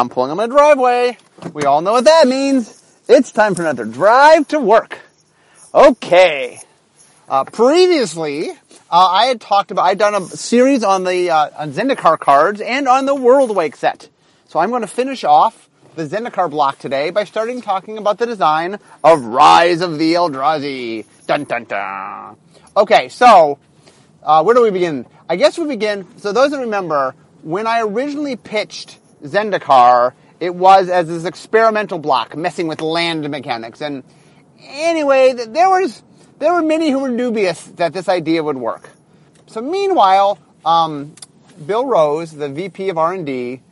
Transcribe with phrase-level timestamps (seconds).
[0.00, 1.18] I'm pulling on my driveway.
[1.52, 2.82] We all know what that means.
[3.06, 4.98] It's time for another drive to work.
[5.72, 6.60] Okay.
[7.28, 8.54] Uh, previously, uh,
[8.90, 12.88] I had talked about, I'd done a series on the uh, on Zendikar cards and
[12.88, 14.08] on the Worldwake set.
[14.46, 18.26] So I'm going to finish off the Zendikar block today by starting talking about the
[18.26, 21.06] design of Rise of the Eldrazi.
[21.26, 22.36] Dun dun dun.
[22.76, 23.58] Okay, so
[24.24, 25.06] uh, where do we begin?
[25.28, 26.06] I guess we begin.
[26.18, 32.36] So those that remember, when I originally pitched Zendikar, it was as this experimental block,
[32.36, 33.80] messing with land mechanics.
[33.80, 34.04] And
[34.60, 36.02] anyway, there was
[36.38, 38.90] there were many who were dubious that this idea would work.
[39.46, 41.14] So meanwhile, um,
[41.64, 43.62] Bill Rose, the VP of R&D,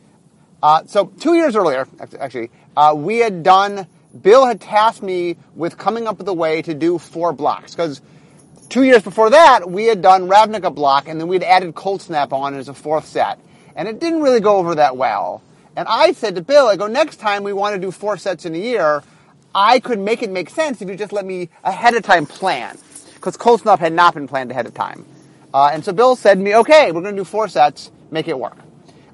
[0.61, 1.87] uh, so two years earlier,
[2.19, 3.87] actually, uh, we had done.
[4.21, 7.99] Bill had tasked me with coming up with a way to do four blocks because
[8.69, 12.31] two years before that we had done Ravnica block and then we'd added Cold Snap
[12.31, 13.39] on as a fourth set
[13.75, 15.41] and it didn't really go over that well.
[15.75, 18.45] And I said to Bill, I go, next time we want to do four sets
[18.45, 19.03] in a year,
[19.55, 22.77] I could make it make sense if you just let me ahead of time plan.
[23.15, 25.05] Because Cold Snap had not been planned ahead of time.
[25.53, 28.27] Uh, and so Bill said to me, okay, we're going to do four sets, make
[28.27, 28.57] it work.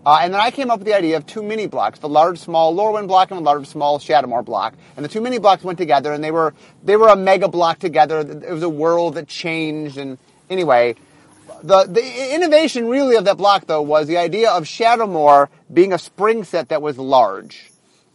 [0.06, 2.40] Uh, and then I came up with the idea of two mini blocks, the large,
[2.40, 4.74] small Lorwyn block and the large, small Shadowmoor block.
[4.96, 6.54] And the two mini blocks went together and they were,
[6.84, 8.20] they were a mega block together.
[8.20, 9.98] It was a world that changed.
[9.98, 10.18] And
[10.50, 10.96] anyway,
[11.64, 15.98] the, the innovation really of that block though was the idea of Shadowmoor being a
[15.98, 17.70] spring set that was large.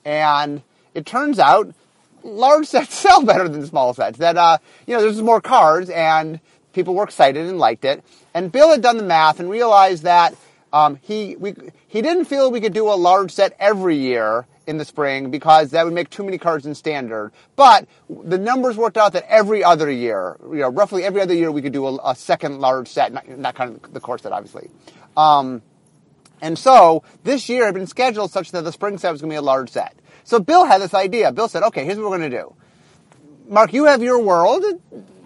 [0.05, 0.63] And
[0.95, 1.75] it turns out
[2.23, 4.19] large sets sell better than small sets.
[4.19, 6.41] That, uh, you know, there's more cards and
[6.73, 8.05] people were excited and liked it.
[8.35, 10.35] And Bill had done the math and realized that
[10.73, 11.55] um, he we,
[11.87, 15.71] he didn't feel we could do a large set every year in the spring because
[15.71, 17.33] that would make too many cards in standard.
[17.57, 21.51] But the numbers worked out that every other year, you know, roughly every other year,
[21.51, 24.33] we could do a, a second large set, not, not, kind of the core set,
[24.33, 24.71] obviously.
[25.17, 25.63] Um,
[26.41, 29.35] and so this year had been scheduled such that the spring set was going to
[29.35, 29.95] be a large set.
[30.25, 31.33] So Bill had this idea.
[31.33, 32.55] Bill said, "Okay, here's what we're going to do.
[33.49, 34.65] Mark, you have your world.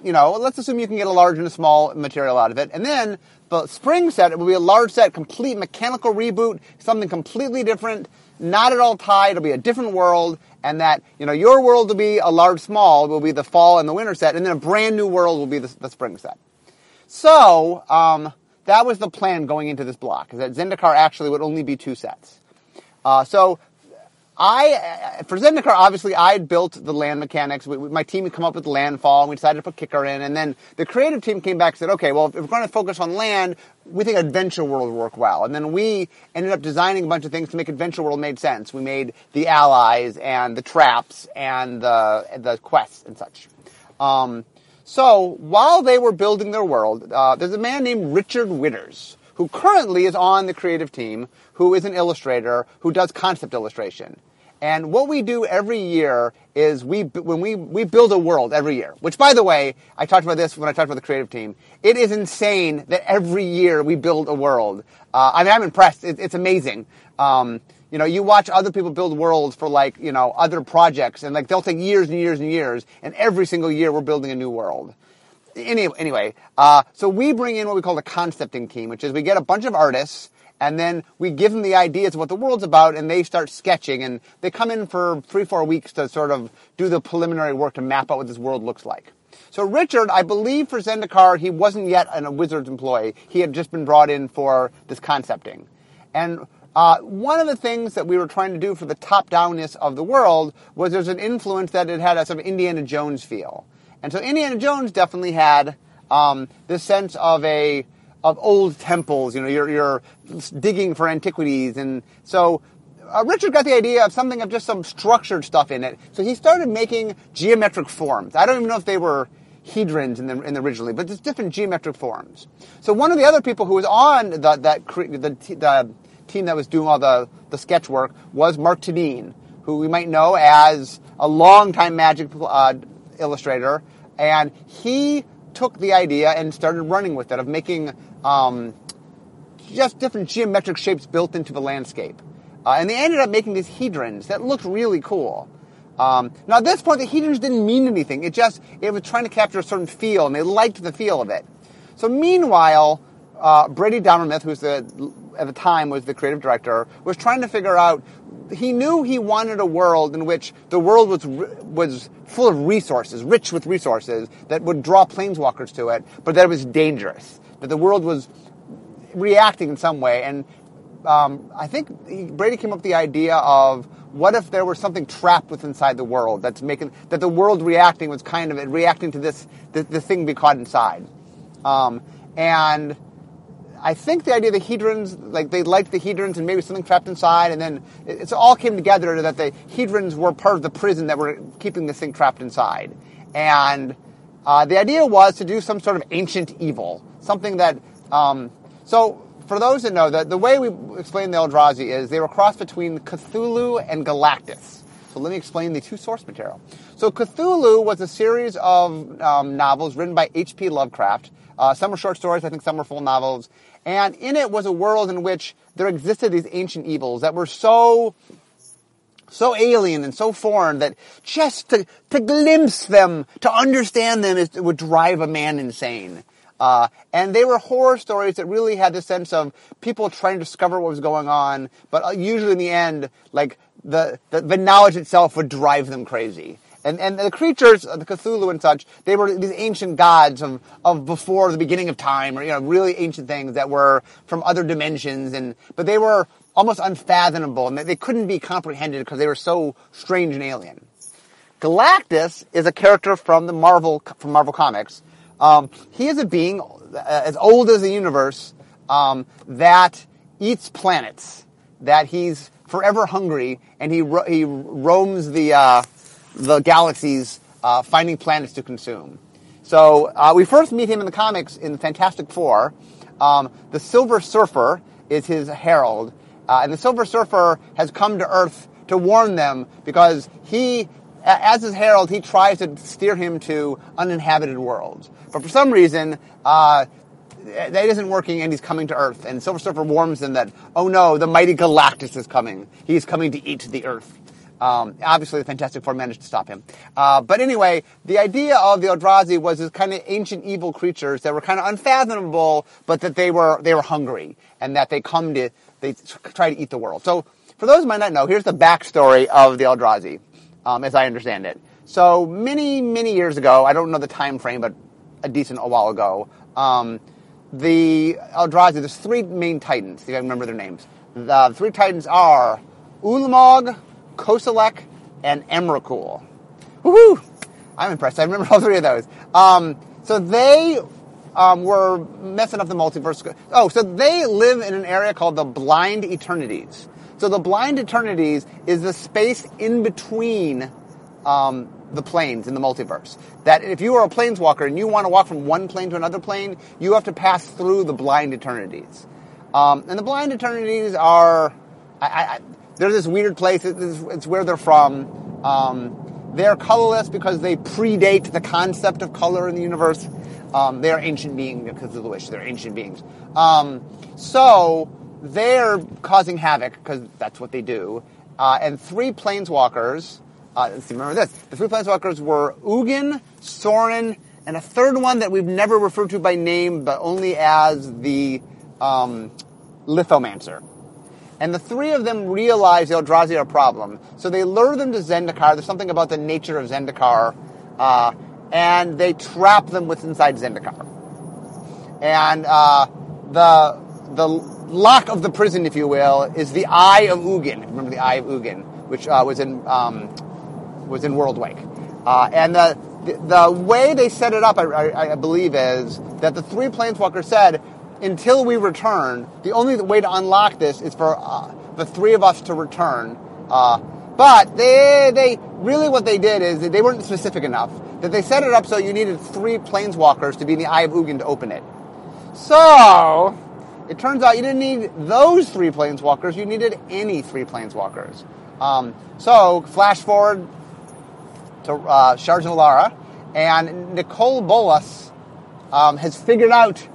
[0.02, 2.58] You know, let's assume you can get a large and a small material out of
[2.58, 6.60] it, and then." The spring set, it will be a large set, complete mechanical reboot,
[6.78, 8.08] something completely different
[8.40, 9.32] not at all tied.
[9.32, 12.60] It'll be a different world, and that you know your world will be a large
[12.60, 15.38] small will be the fall and the winter set, and then a brand new world
[15.38, 16.38] will be the, the spring set.
[17.06, 18.32] So um,
[18.66, 20.32] that was the plan going into this block.
[20.32, 22.40] Is that Zendikar actually would only be two sets.
[23.04, 23.58] Uh, so
[24.40, 27.66] I, for Zendikar, obviously, I had built the land mechanics.
[27.66, 30.22] We, my team had come up with landfall, and we decided to put kicker in.
[30.22, 32.68] And then the creative team came back and said, okay, well, if we're going to
[32.68, 35.44] focus on land, we think Adventure World would work well.
[35.44, 38.38] And then we ended up designing a bunch of things to make Adventure World made
[38.38, 38.72] sense.
[38.72, 43.48] We made the allies and the traps and the, the quests and such.
[43.98, 44.44] Um,
[44.84, 49.48] so while they were building their world, uh, there's a man named Richard Whitters who
[49.48, 54.18] currently is on the creative team, who is an illustrator who does concept illustration.
[54.60, 58.74] And what we do every year is we when we we build a world every
[58.74, 58.94] year.
[59.00, 61.54] Which, by the way, I talked about this when I talked about the creative team.
[61.82, 64.82] It is insane that every year we build a world.
[65.14, 66.02] Uh, I mean, I'm impressed.
[66.02, 66.86] It, it's amazing.
[67.18, 67.60] Um,
[67.90, 71.34] you know, you watch other people build worlds for like you know other projects, and
[71.34, 74.34] like they'll take years and years and years, and every single year we're building a
[74.34, 74.94] new world.
[75.54, 79.12] Anyway, anyway uh, so we bring in what we call the concepting team, which is
[79.12, 80.30] we get a bunch of artists
[80.60, 83.50] and then we give them the ideas of what the world's about and they start
[83.50, 87.52] sketching and they come in for three four weeks to sort of do the preliminary
[87.52, 89.12] work to map out what this world looks like.
[89.50, 93.14] So richard i believe for zendikar he wasn't yet a wizard's employee.
[93.28, 95.66] He had just been brought in for this concepting.
[96.14, 99.74] And uh, one of the things that we were trying to do for the top-downness
[99.76, 103.24] of the world was there's an influence that it had a sort of indiana jones
[103.24, 103.64] feel.
[104.02, 105.76] And so indiana jones definitely had
[106.10, 107.84] um, this sense of a
[108.24, 109.34] of old temples.
[109.34, 110.02] You know, you're, you're
[110.58, 111.76] digging for antiquities.
[111.76, 112.62] And so
[113.08, 115.98] uh, Richard got the idea of something of just some structured stuff in it.
[116.12, 118.34] So he started making geometric forms.
[118.34, 119.28] I don't even know if they were
[119.66, 122.48] hedrons in the, in the originally, but just different geometric forms.
[122.80, 125.94] So one of the other people who was on the, that, the, the
[126.26, 130.08] team that was doing all the, the sketch work was Mark Tedin, who we might
[130.08, 132.74] know as a longtime magic uh,
[133.18, 133.82] illustrator.
[134.18, 137.92] And he took the idea and started running with it of making
[138.24, 138.74] um,
[139.72, 142.20] just different geometric shapes built into the landscape.
[142.64, 145.48] Uh, and they ended up making these hedrons that looked really cool.
[145.98, 148.24] Um, now at this point, the hedrons didn't mean anything.
[148.24, 151.20] It just it was trying to capture a certain feel, and they liked the feel
[151.20, 151.44] of it.
[151.96, 153.00] So meanwhile,
[153.38, 157.48] uh, Brady Dommermuth, who's the at the time was the creative director, was trying to
[157.48, 158.02] figure out.
[158.52, 163.22] He knew he wanted a world in which the world was was full of resources,
[163.22, 167.68] rich with resources that would draw planeswalkers to it, but that it was dangerous that
[167.68, 168.28] the world was
[169.14, 170.22] reacting in some way.
[170.22, 170.44] And
[171.04, 175.06] um, I think Brady came up with the idea of what if there was something
[175.06, 179.10] trapped within inside the world that's making that the world reacting was kind of reacting
[179.12, 181.06] to this the, the thing be caught inside,
[181.64, 182.00] um,
[182.36, 182.96] and
[183.80, 186.84] I think the idea of the hedrons, like they liked the hedrons and maybe something
[186.84, 190.62] trapped inside, and then it, it's all came together that the hedrons were part of
[190.62, 192.96] the prison that were keeping this thing trapped inside,
[193.34, 193.94] and
[194.48, 197.78] uh, the idea was to do some sort of ancient evil, something that
[198.10, 198.50] um,
[198.86, 202.24] so for those that know, the, the way we explain the Eldrazi is they were
[202.24, 204.84] a cross between Cthulhu and Galactus.
[205.12, 206.62] So let me explain the two source material.
[206.96, 210.70] So Cthulhu was a series of um, novels written by H.P.
[210.70, 211.30] Lovecraft.
[211.58, 213.50] Uh, some were short stories, I think some were full novels.
[213.84, 217.46] And in it was a world in which there existed these ancient evils that were
[217.46, 218.14] so
[219.30, 224.52] so alien and so foreign that just to, to glimpse them, to understand them, is,
[224.52, 226.24] would drive a man insane.
[226.60, 230.44] Uh, and they were horror stories that really had the sense of people trying to
[230.44, 234.56] discover what was going on, but uh, usually in the end, like the, the, the
[234.56, 236.58] knowledge itself would drive them crazy.
[236.84, 241.04] And, and the creatures, the Cthulhu and such, they were these ancient gods of, of
[241.06, 244.62] before the beginning of time, or, you know, really ancient things that were from other
[244.62, 246.26] dimensions, and, but they were
[246.58, 250.84] almost unfathomable, and they couldn't be comprehended because they were so strange and alien.
[251.60, 255.02] Galactus is a character from the Marvel, from Marvel Comics,
[255.40, 258.54] um, he is a being uh, as old as the universe
[258.88, 260.04] um, that
[260.40, 261.44] eats planets.
[261.82, 265.82] That he's forever hungry, and he ro- he roams the uh,
[266.34, 269.20] the galaxies, uh, finding planets to consume.
[269.62, 272.74] So uh, we first meet him in the comics in Fantastic Four.
[273.20, 276.12] Um, the Silver Surfer is his herald,
[276.48, 280.88] uh, and the Silver Surfer has come to Earth to warn them because he
[281.24, 285.10] as his herald, he tries to steer him to uninhabited worlds.
[285.32, 286.86] But for some reason, uh,
[287.44, 289.24] that isn't working and he's coming to Earth.
[289.24, 292.66] And Silver Surfer warns them that, oh no, the mighty Galactus is coming.
[292.86, 294.18] He's coming to eat the Earth.
[294.60, 296.64] Um, obviously, the Fantastic Four managed to stop him.
[296.96, 301.22] Uh, but anyway, the idea of the Eldrazi was this kind of ancient evil creatures
[301.22, 305.00] that were kind of unfathomable, but that they were they were hungry and that they
[305.00, 305.94] come to they
[306.34, 307.04] try to eat the world.
[307.04, 307.24] So,
[307.58, 310.20] for those who might not know, here's the backstory of the Eldrazi
[310.64, 311.60] um, as I understand it.
[311.84, 314.74] So many, many years ago, I don't know the time frame, but
[315.22, 317.00] a decent a while ago, um,
[317.52, 320.86] the Eldrazi, there's three main titans, if I remember their names.
[321.14, 322.60] The three titans are
[323.02, 323.76] Ulamog,
[324.16, 324.82] Kozilek,
[325.24, 326.24] and Emrakul.
[326.84, 327.24] Woohoo!
[327.76, 328.18] I'm impressed.
[328.18, 329.06] I remember all three of those.
[329.34, 330.78] Um, so they
[331.38, 333.34] um, were messing up the multiverse.
[333.52, 336.88] Oh, so they live in an area called the Blind Eternities.
[337.18, 340.70] So the blind eternities is the space in between
[341.26, 343.18] um, the planes in the multiverse.
[343.44, 345.96] That if you are a planeswalker and you want to walk from one plane to
[345.96, 349.06] another plane, you have to pass through the blind eternities.
[349.54, 351.52] Um, and the blind eternities are,
[352.00, 352.38] I, I,
[352.76, 353.64] they're this weird place.
[353.64, 355.44] It's, it's where they're from.
[355.44, 360.06] Um, they're colorless because they predate the concept of color in the universe.
[360.54, 362.28] Um, they are ancient beings because of the wish.
[362.28, 363.02] They're ancient beings.
[363.36, 363.84] Um,
[364.16, 364.88] so
[365.22, 368.02] they're causing havoc because that's what they do.
[368.38, 370.20] Uh, and three planeswalkers.
[370.56, 374.16] Uh, remember this: the three planeswalkers were Ugin, Sorin,
[374.46, 378.40] and a third one that we've never referred to by name, but only as the
[378.80, 379.30] um,
[379.86, 380.64] Lithomancer.
[381.40, 384.92] And the three of them realize the Eldrazi are a problem, so they lure them
[384.92, 385.54] to Zendikar.
[385.54, 387.36] There's something about the nature of Zendikar,
[387.78, 388.12] uh,
[388.52, 390.86] and they trap them with inside Zendikar.
[392.00, 392.86] And uh,
[393.30, 393.80] the
[394.14, 397.66] the lock of the prison, if you will, is the Eye of Ugin.
[397.66, 400.08] Remember the Eye of Ugin, which uh, was in um,
[400.88, 401.64] was in Worldwake.
[402.06, 406.00] Uh, and the, the, the way they set it up, I, I, I, believe, is
[406.20, 407.60] that the three planeswalkers said,
[408.00, 412.22] until we return, the only way to unlock this is for uh, the three of
[412.22, 413.18] us to return.
[413.50, 418.22] Uh, but they they really what they did is they weren't specific enough that they
[418.22, 421.18] set it up so you needed three planeswalkers to be in the Eye of Ugin
[421.18, 421.62] to open it.
[422.34, 423.36] So
[423.88, 428.24] it turns out you didn't need those three planeswalkers, you needed any three planeswalkers.
[428.60, 430.46] Um, so, flash forward
[431.64, 432.94] to uh, Alara,
[433.34, 435.10] and Nicol Bolas
[435.72, 436.86] um, has figured out,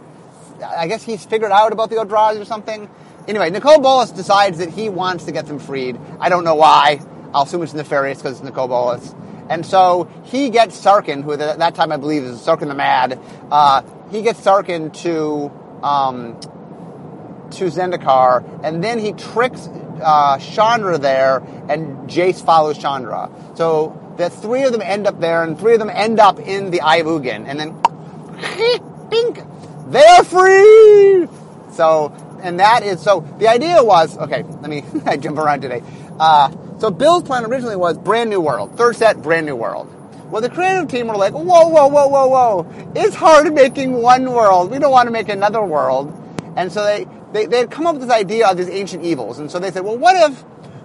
[0.64, 2.90] I guess he's figured out about the Eldrazi or something.
[3.28, 5.98] Anyway, Nicol Bolas decides that he wants to get them freed.
[6.20, 7.02] I don't know why.
[7.34, 9.16] I'll assume it's nefarious because it's Nicol Bolas.
[9.50, 13.20] And so he gets Sarkhan, who at that time I believe is Sarkhan the Mad.
[13.52, 13.82] Uh,
[14.12, 15.52] he gets Sarkhan to
[15.86, 16.40] um,
[17.52, 19.68] to Zendikar, and then he tricks
[20.02, 21.38] uh, Chandra there,
[21.70, 23.30] and Jace follows Chandra.
[23.56, 26.72] So the three of them end up there, and three of them end up in
[26.72, 29.40] the Ugin, and then, bink,
[29.88, 31.28] they're free!
[31.72, 33.22] So, and that is so.
[33.40, 34.44] The idea was okay.
[34.44, 35.82] Let me I jump around today.
[36.20, 39.89] Uh, so Bill's plan originally was brand new world, third set, brand new world.
[40.29, 42.91] Well, the creative team were like, whoa, whoa, whoa, whoa, whoa!
[42.96, 44.72] It's hard making one world.
[44.72, 46.12] We don't want to make another world,
[46.55, 49.39] and so they they they had come up with this idea of these ancient evils,
[49.39, 50.43] and so they said, well, what if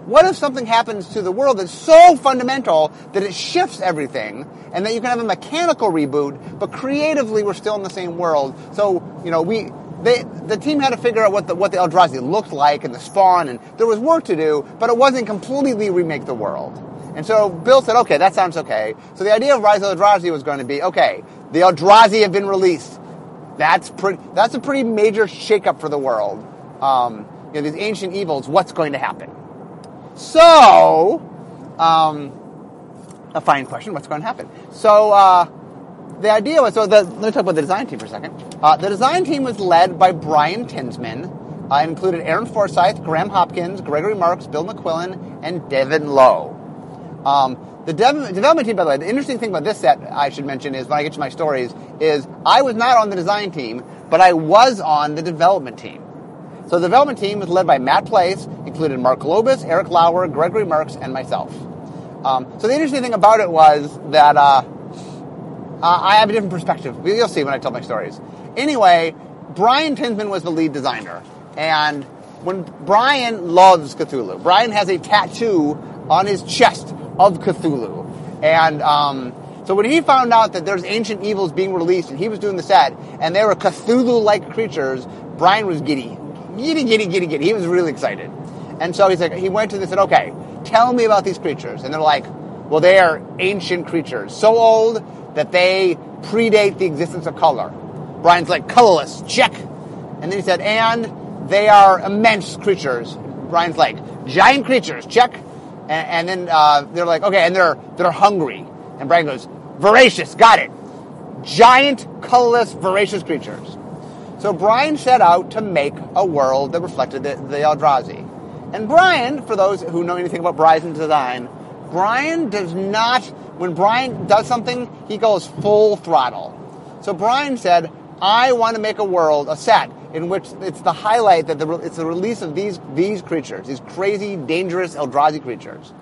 [0.09, 4.87] what if something happens to the world that's so fundamental that it shifts everything and
[4.87, 8.59] that you can have a mechanical reboot, but creatively we're still in the same world?
[8.73, 9.71] So, you know, we,
[10.03, 12.95] they, the team had to figure out what the, what the Eldrazi looked like and
[12.95, 16.85] the spawn, and there was work to do, but it wasn't completely remake the world.
[17.17, 18.95] And so Bill said, okay, that sounds okay.
[19.17, 22.31] So the idea of Rise of Eldrazi was going to be, okay, the Eldrazi have
[22.31, 23.01] been released.
[23.57, 26.47] That's pretty, that's a pretty major shakeup for the world.
[26.81, 29.35] Um, you know, these ancient evils, what's going to happen?
[30.15, 31.19] So,
[31.79, 32.33] um,
[33.35, 33.95] a fine question.
[33.95, 34.49] What's going to happen?
[34.71, 35.47] So, uh,
[36.21, 36.87] the idea was so.
[36.87, 38.59] The, let me talk about the design team for a second.
[38.63, 41.35] Uh, the design team was led by Brian Tinsman.
[41.71, 46.55] Uh, included Aaron Forsythe, Graham Hopkins, Gregory Marks, Bill McQuillan, and Devin Lowe.
[47.27, 50.31] Um, the dev- development team, by the way, the interesting thing about this set, I
[50.31, 53.17] should mention, is when I get to my stories, is I was not on the
[53.17, 56.03] design team, but I was on the development team.
[56.69, 60.65] So the development team was led by Matt Place, included Mark Globus, Erik Lauer, Gregory
[60.65, 61.51] Marks, and myself.
[62.25, 64.63] Um, so the interesting thing about it was that uh,
[65.83, 66.97] uh, I have a different perspective.
[67.05, 68.21] You'll see when I tell my stories.
[68.57, 69.15] Anyway,
[69.51, 71.23] Brian Tinsman was the lead designer,
[71.57, 72.05] and
[72.43, 75.73] when Brian loves Cthulhu, Brian has a tattoo
[76.09, 79.35] on his chest of Cthulhu, and um,
[79.67, 82.57] so when he found out that there's ancient evils being released, and he was doing
[82.57, 85.07] the set, and they were Cthulhu-like creatures,
[85.37, 86.19] Brian was giddy
[86.59, 87.45] giddy, giddy, giddy, giddy.
[87.45, 88.31] He was really excited.
[88.81, 90.33] And so he's like, he went to them and said, okay,
[90.65, 91.83] tell me about these creatures.
[91.85, 92.25] And they're like,
[92.69, 95.03] well, they are ancient creatures, so old
[95.39, 97.71] that they predate the existence of color.
[98.23, 99.55] Brian's like, colorless, check.
[99.55, 103.17] And then he said, and they are immense creatures.
[103.49, 105.33] Brian's like, giant creatures, check.
[105.89, 108.67] And, and then uh, they're like, okay, and they're they're hungry.
[108.99, 109.47] And Brian goes,
[109.79, 110.73] voracious, got it.
[111.45, 113.79] Giant, colorless, voracious creatures.
[114.41, 118.75] So Brian set out to make a world that reflected the, the Eldrazi.
[118.75, 121.49] And Brian, for those who know anything about Brian's design,
[121.91, 123.25] Brian does not,
[123.59, 126.55] when Brian does something, he goes full throttle.
[127.03, 127.91] So Brian said,
[128.21, 131.71] I want to make a world, a set, in which it's the highlight that the,
[131.77, 135.93] it's the release of these, these creatures, these crazy, dangerous Eldrazi creatures.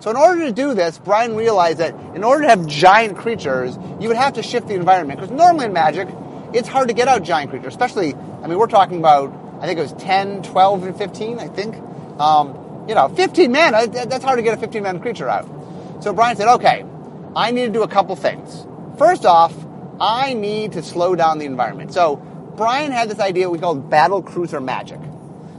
[0.00, 3.76] So in order to do this, Brian realized that in order to have giant creatures,
[4.00, 5.20] you would have to shift the environment.
[5.20, 6.08] Because normally in Magic,
[6.52, 9.78] it's hard to get out giant creatures, especially, I mean, we're talking about, I think
[9.78, 11.76] it was 10, 12, and 15, I think.
[12.20, 15.46] Um, you know, 15 men, uh, that's hard to get a 15 man creature out.
[16.02, 16.84] So Brian said, okay,
[17.34, 18.66] I need to do a couple things.
[18.98, 19.54] First off,
[20.00, 21.92] I need to slow down the environment.
[21.92, 22.16] So
[22.56, 25.00] Brian had this idea we called battle cruiser magic.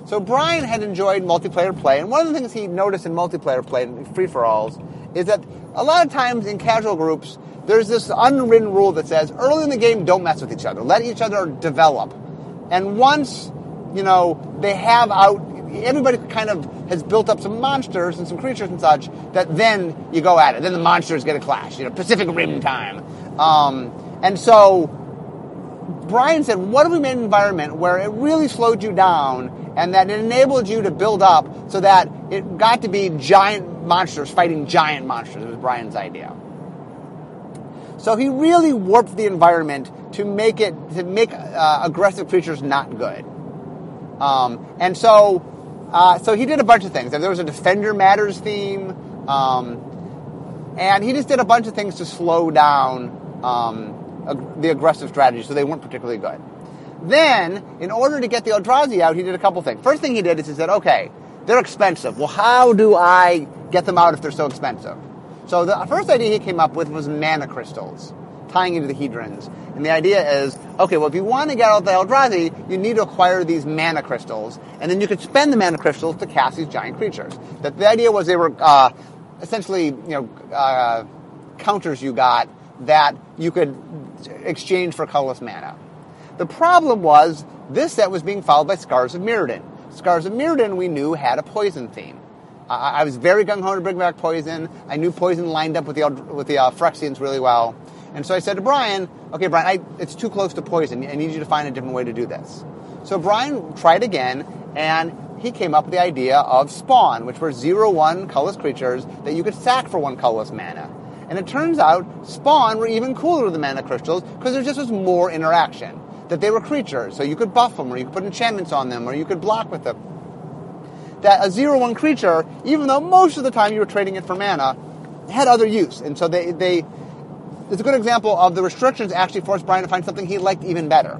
[0.05, 3.65] So Brian had enjoyed multiplayer play, and one of the things he noticed in multiplayer
[3.65, 4.79] play, in free for alls,
[5.13, 5.43] is that
[5.75, 9.69] a lot of times in casual groups, there's this unwritten rule that says early in
[9.69, 10.81] the game, don't mess with each other.
[10.81, 12.13] Let each other develop.
[12.72, 13.51] And once,
[13.93, 18.38] you know, they have out, everybody kind of has built up some monsters and some
[18.38, 20.62] creatures and such, that then you go at it.
[20.62, 23.03] Then the monsters get a clash, you know, Pacific Rim time.
[23.39, 24.88] Um, and so
[26.07, 29.93] Brian said, what if we made an environment where it really slowed you down and
[29.93, 34.29] that it enabled you to build up so that it got to be giant monsters
[34.29, 35.43] fighting giant monsters?
[35.43, 36.33] It was Brian's idea.
[37.97, 42.97] So he really warped the environment to make it to make uh, aggressive creatures not
[42.97, 43.25] good.
[44.19, 45.43] Um, and so,
[45.91, 47.12] uh, so he did a bunch of things.
[47.12, 48.91] There was a Defender Matters theme,
[49.29, 54.70] um, and he just did a bunch of things to slow down um, ag- the
[54.70, 56.41] aggressive strategy, so they weren't particularly good.
[57.03, 59.82] Then, in order to get the Eldrazi out, he did a couple things.
[59.82, 61.12] First thing he did is he said, "Okay,
[61.46, 62.17] they're expensive.
[62.17, 64.98] Well, how do I get them out if they're so expensive?"
[65.46, 68.12] So the first idea he came up with was mana crystals,
[68.57, 69.51] tying into the hedrons.
[69.75, 72.77] And the idea is, okay, well, if you want to get out the Eldrazi, you
[72.77, 76.25] need to acquire these mana crystals, and then you could spend the mana crystals to
[76.25, 77.37] cast these giant creatures.
[77.61, 78.91] That the idea was they were uh,
[79.41, 81.05] essentially, you know, uh,
[81.59, 82.49] counters you got
[82.81, 83.75] that you could
[84.43, 85.75] exchange for colorless mana.
[86.37, 89.61] The problem was this set was being followed by Scars of Mirrodin.
[89.93, 92.19] Scars of Mirrodin we knew had a poison theme.
[92.69, 94.69] I, I was very gung ho to bring back Poison.
[94.87, 97.75] I knew Poison lined up with the with the uh, Phyrexians really well,
[98.17, 101.07] and so I said to Brian, "Okay, Brian, I, it's too close to Poison.
[101.07, 102.65] I need you to find a different way to do this."
[103.05, 104.45] So Brian tried again,
[104.75, 109.05] and he came up with the idea of Spawn, which were zero one colorless creatures
[109.24, 110.89] that you could sack for one colorless mana.
[111.29, 114.91] And it turns out Spawn were even cooler than mana crystals because there just was
[114.91, 116.01] more interaction.
[116.29, 117.15] that they were creatures.
[117.17, 119.41] So you could buff them, or you could put enchantments on them, or you could
[119.41, 119.97] block with them.
[121.21, 124.25] That a zero one creature, even though most of the time you were trading it
[124.25, 124.77] for mana,
[125.31, 126.86] had other use, and so they they.
[127.69, 130.63] It's a good example of the restrictions actually forced Brian to find something he liked
[130.63, 131.19] even better.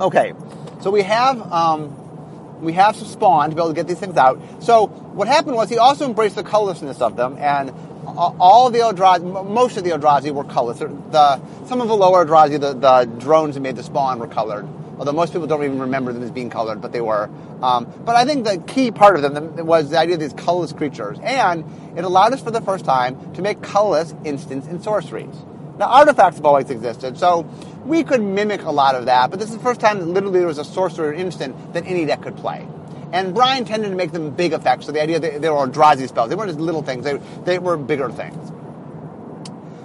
[0.00, 0.34] Okay,
[0.82, 4.16] so we have um, we have some spawn to be able to get these things
[4.16, 4.40] out.
[4.60, 7.70] So what happened was he also embraced the colorlessness of them, and
[8.06, 10.78] all the Eldrazi, most of the Eldrazi were colorless.
[10.78, 14.68] The, some of the lower Eldrazi, the, the drones that made the spawn were colored.
[14.98, 17.28] Although most people don't even remember them as being colored, but they were.
[17.62, 20.72] Um, but I think the key part of them was the idea of these colorless
[20.72, 21.64] creatures, and
[21.96, 25.34] it allowed us for the first time to make colorless instants and sorceries.
[25.78, 27.42] Now artifacts have always existed, so
[27.84, 30.38] we could mimic a lot of that, but this is the first time that literally
[30.38, 32.66] there was a sorcerer instant that any deck could play.
[33.12, 34.86] And Brian tended to make them big effects.
[34.86, 36.30] So the idea that they were Eldrazi spells.
[36.30, 37.04] They weren't just little things.
[37.04, 38.52] They, they were bigger things.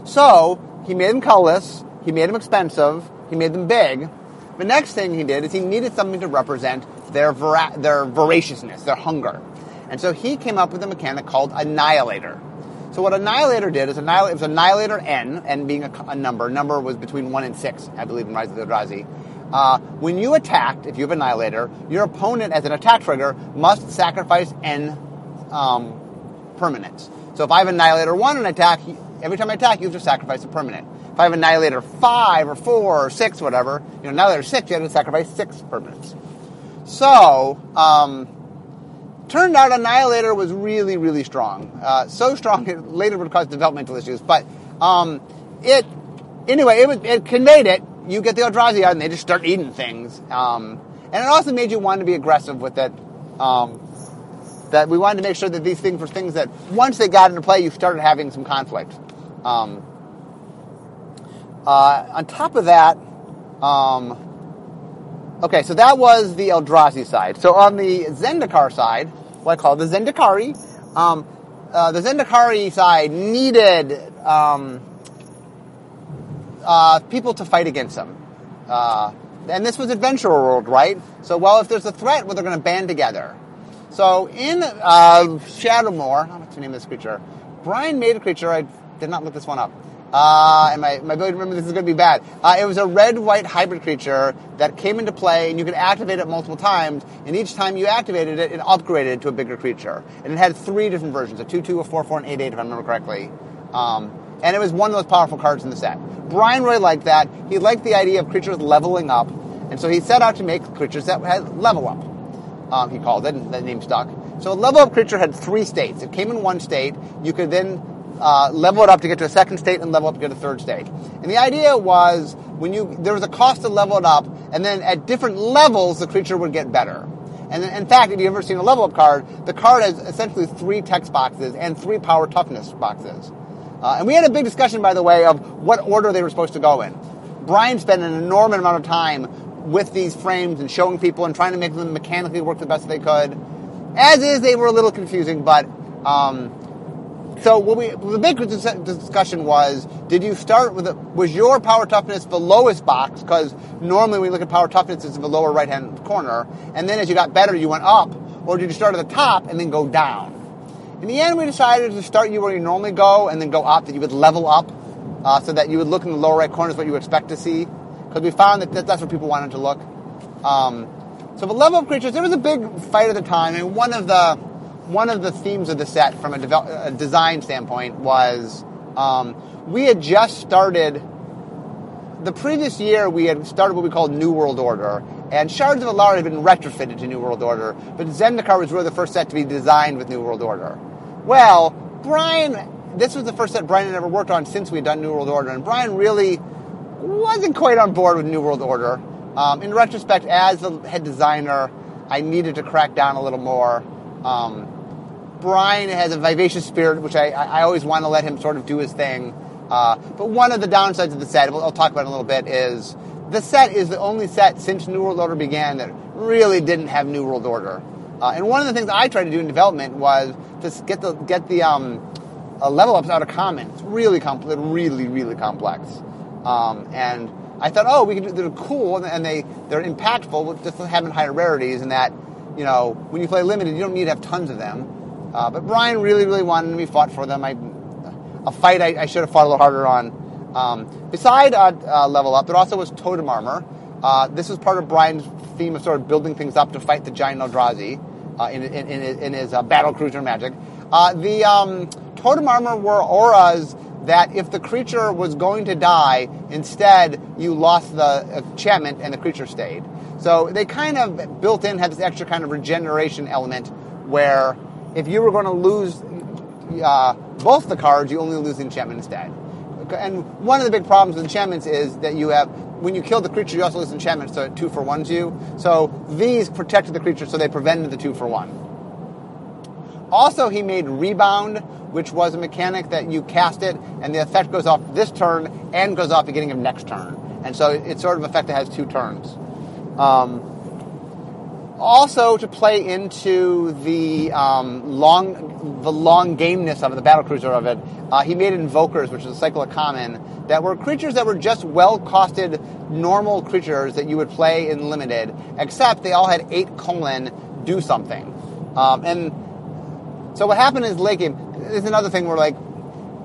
[0.04, 1.84] So he made them colorless.
[2.06, 3.08] He made them expensive.
[3.30, 4.10] He made them big.
[4.60, 8.98] The next thing he did is he needed something to represent their, their voraciousness, their
[8.98, 9.42] hunger.
[9.90, 12.42] And so he came up with a mechanic called Annihilator.
[12.92, 16.50] So what Annihilator did is annihilate, it was Annihilator N, N being a, a, number.
[16.50, 19.08] Number was between 1 and 6, I believe, in Rise of the Eldrazi.
[19.54, 23.90] Uh, when you attacked, if you have Annihilator, your opponent, as an attack trigger, must
[23.92, 24.90] sacrifice N
[25.52, 25.94] um,
[26.58, 27.10] permanents.
[27.38, 28.82] So if I have Annihilator 1 and attack,
[29.24, 30.86] every time I attack, you have to sacrifice a permanent.
[31.20, 34.70] If I have Annihilator 5 or 4 or 6, whatever, you know, now Annihilator 6,
[34.70, 36.18] you have to sacrifice 6 permanents.
[36.88, 41.78] So, um, turned out Annihilator was really, really strong.
[41.84, 44.46] Uh, so strong it later would cause developmental issues, but
[44.80, 45.20] um,
[45.62, 45.86] it,
[46.48, 49.44] anyway, it, was, it conveyed it you get the Eldrazi out and they just start
[49.44, 50.22] eating things.
[50.32, 50.80] Um,
[51.12, 52.94] and it also made you want to be aggressive with it.
[53.42, 53.86] Um,
[54.72, 57.30] that we wanted to make sure that these things were things that once they got
[57.30, 58.94] into play, you started having some conflict.
[59.44, 59.84] Um,
[61.66, 62.98] uh, on top of that,
[63.62, 67.38] um, okay, so that was the Eldrazi side.
[67.38, 69.10] So on the Zendikar side,
[69.44, 70.56] what I call the Zendikari,
[70.96, 71.28] um,
[71.72, 73.94] uh, the Zendikari side needed
[74.26, 74.82] um,
[76.64, 78.16] uh, people to fight against them.
[78.68, 79.14] Uh,
[79.48, 81.00] and this was Adventure World, right?
[81.24, 83.36] So, well, if there's a threat, well, they're going to band together.
[83.92, 87.20] So, in uh, Shadowmoor, what's the name of this creature?
[87.64, 88.52] Brian made a creature.
[88.52, 88.66] I
[89.00, 89.72] did not look this one up.
[90.12, 92.24] Uh, and my, my ability to remember this is going to be bad.
[92.42, 96.20] Uh, it was a red-white hybrid creature that came into play, and you could activate
[96.20, 97.06] it multiple times.
[97.26, 100.04] And each time you activated it, it upgraded to a bigger creature.
[100.24, 102.84] And it had three different versions: a two-two, a four-four, and eight-eight, if I remember
[102.84, 103.30] correctly.
[103.72, 105.98] Um, and it was one of the most powerful cards in the set.
[106.30, 107.30] Brian Roy liked that.
[107.50, 109.30] He liked the idea of creatures leveling up,
[109.70, 112.74] and so he set out to make creatures that had level up.
[112.74, 114.10] Um, he called it, and that name stuck.
[114.42, 116.02] So a level up creature had three states.
[116.02, 116.96] It came in one state.
[117.24, 117.82] You could then
[118.20, 120.30] uh, level it up to get to a second state and level up to get
[120.30, 120.88] to a third state.
[120.88, 124.64] And the idea was when you there was a cost to level it up, and
[124.64, 127.08] then at different levels the creature would get better.
[127.52, 130.46] And in fact, if you've ever seen a level up card, the card has essentially
[130.46, 133.32] three text boxes and three power toughness boxes.
[133.82, 136.30] Uh, and we had a big discussion, by the way, of what order they were
[136.30, 136.94] supposed to go in.
[137.46, 141.54] Brian spent an enormous amount of time with these frames and showing people and trying
[141.54, 143.38] to make them mechanically work the best they could.
[143.96, 145.66] As is, they were a little confusing, but
[146.06, 146.54] um,
[147.42, 152.26] so we the big discussion was: Did you start with a, was your power toughness
[152.26, 153.22] the lowest box?
[153.22, 156.48] Because normally when we look at power toughness, it's in the lower right hand corner,
[156.76, 158.14] and then as you got better, you went up,
[158.48, 160.40] or did you start at the top and then go down?
[161.02, 163.64] In the end, we decided to start you where you normally go and then go
[163.64, 164.70] up, that you would level up
[165.24, 167.30] uh, so that you would look in the lower right corner is what you expect
[167.30, 167.66] to see.
[167.66, 169.80] Because we found that that's where people wanted to look.
[170.44, 170.88] Um,
[171.38, 173.94] so the level of creatures, there was a big fight at the time, and one
[173.94, 174.38] of the
[174.90, 178.66] one of the themes of the set from a, develop, a design standpoint was
[178.98, 179.36] um,
[179.72, 181.02] we had just started
[182.24, 185.88] the previous year we had started what we called New World Order, and Shards of
[185.88, 189.30] Alara had been retrofitted to New World Order, but Zendikar was really the first set
[189.30, 190.78] to be designed with New World Order.
[191.24, 191.70] Well,
[192.04, 195.14] Brian, this was the first set Brian had ever worked on since we'd done New
[195.14, 196.40] World Order, and Brian really
[197.00, 199.02] wasn't quite on board with New World Order.
[199.38, 201.72] Um, in retrospect, as the head designer,
[202.10, 203.84] I needed to crack down a little more.
[204.26, 204.79] Um,
[205.42, 208.66] Brian has a vivacious spirit, which I, I always want to let him sort of
[208.66, 209.34] do his thing.
[209.70, 212.24] Uh, but one of the downsides of the set, I'll talk about in a little
[212.24, 212.96] bit, is
[213.30, 217.08] the set is the only set since New World Order began that really didn't have
[217.08, 217.82] New World Order.
[218.22, 221.02] Uh, and one of the things I tried to do in development was to get
[221.02, 222.06] the get the um,
[222.62, 223.70] uh, level ups out of common.
[223.70, 225.88] It's really complex, really really complex.
[226.44, 230.64] Um, and I thought, oh, we can do, they're cool and they they're impactful with
[230.64, 232.12] just having higher rarities, and that
[232.58, 234.99] you know when you play limited, you don't need to have tons of them.
[235.34, 237.44] Uh, but Brian really really wanted me fought for them.
[237.44, 237.56] I
[238.46, 240.52] a fight I, I, should have fought a little harder on.
[240.56, 243.64] Um, beside uh, uh, level up, there also was totem armor.
[244.02, 245.24] Uh, this was part of Brian's
[245.58, 248.00] theme of sort of building things up to fight the giant Eldrazi
[248.40, 250.54] uh, in, in, in, in, his uh, battle cruiser magic.
[250.90, 257.22] The um, totem armor were auras that if the creature was going to die, instead
[257.38, 259.84] you lost the enchantment and the creature stayed.
[260.20, 263.68] So they kind of built in had this extra kind of regeneration element
[264.08, 264.58] where
[264.96, 266.02] if you were going to lose
[266.84, 269.32] uh, both the cards, you only lose enchantment instead.
[269.92, 272.48] And one of the big problems with enchantments is that you have
[272.80, 275.38] when you kill the creature, you also lose enchantment, so it two for ones you.
[275.58, 278.50] So these protected the creature, so they prevented the two for one.
[280.12, 281.58] Also, he made rebound,
[281.92, 285.72] which was a mechanic that you cast it, and the effect goes off this turn
[285.74, 287.42] and goes off beginning of next turn.
[287.44, 289.28] And so it's sort of effect that has two turns.
[290.00, 290.42] Um,
[291.80, 297.52] also, to play into the um, long, the long gameness of it, the battle cruiser
[297.52, 297.78] of it,
[298.12, 301.36] uh, he made invokers, which is a cycle of common, that were creatures that were
[301.36, 306.78] just well-costed, normal creatures that you would play in limited, except they all had eight
[306.78, 307.32] colon
[307.66, 308.34] do something.
[308.76, 311.38] Um, and so what happened is late game
[311.72, 312.56] is another thing where like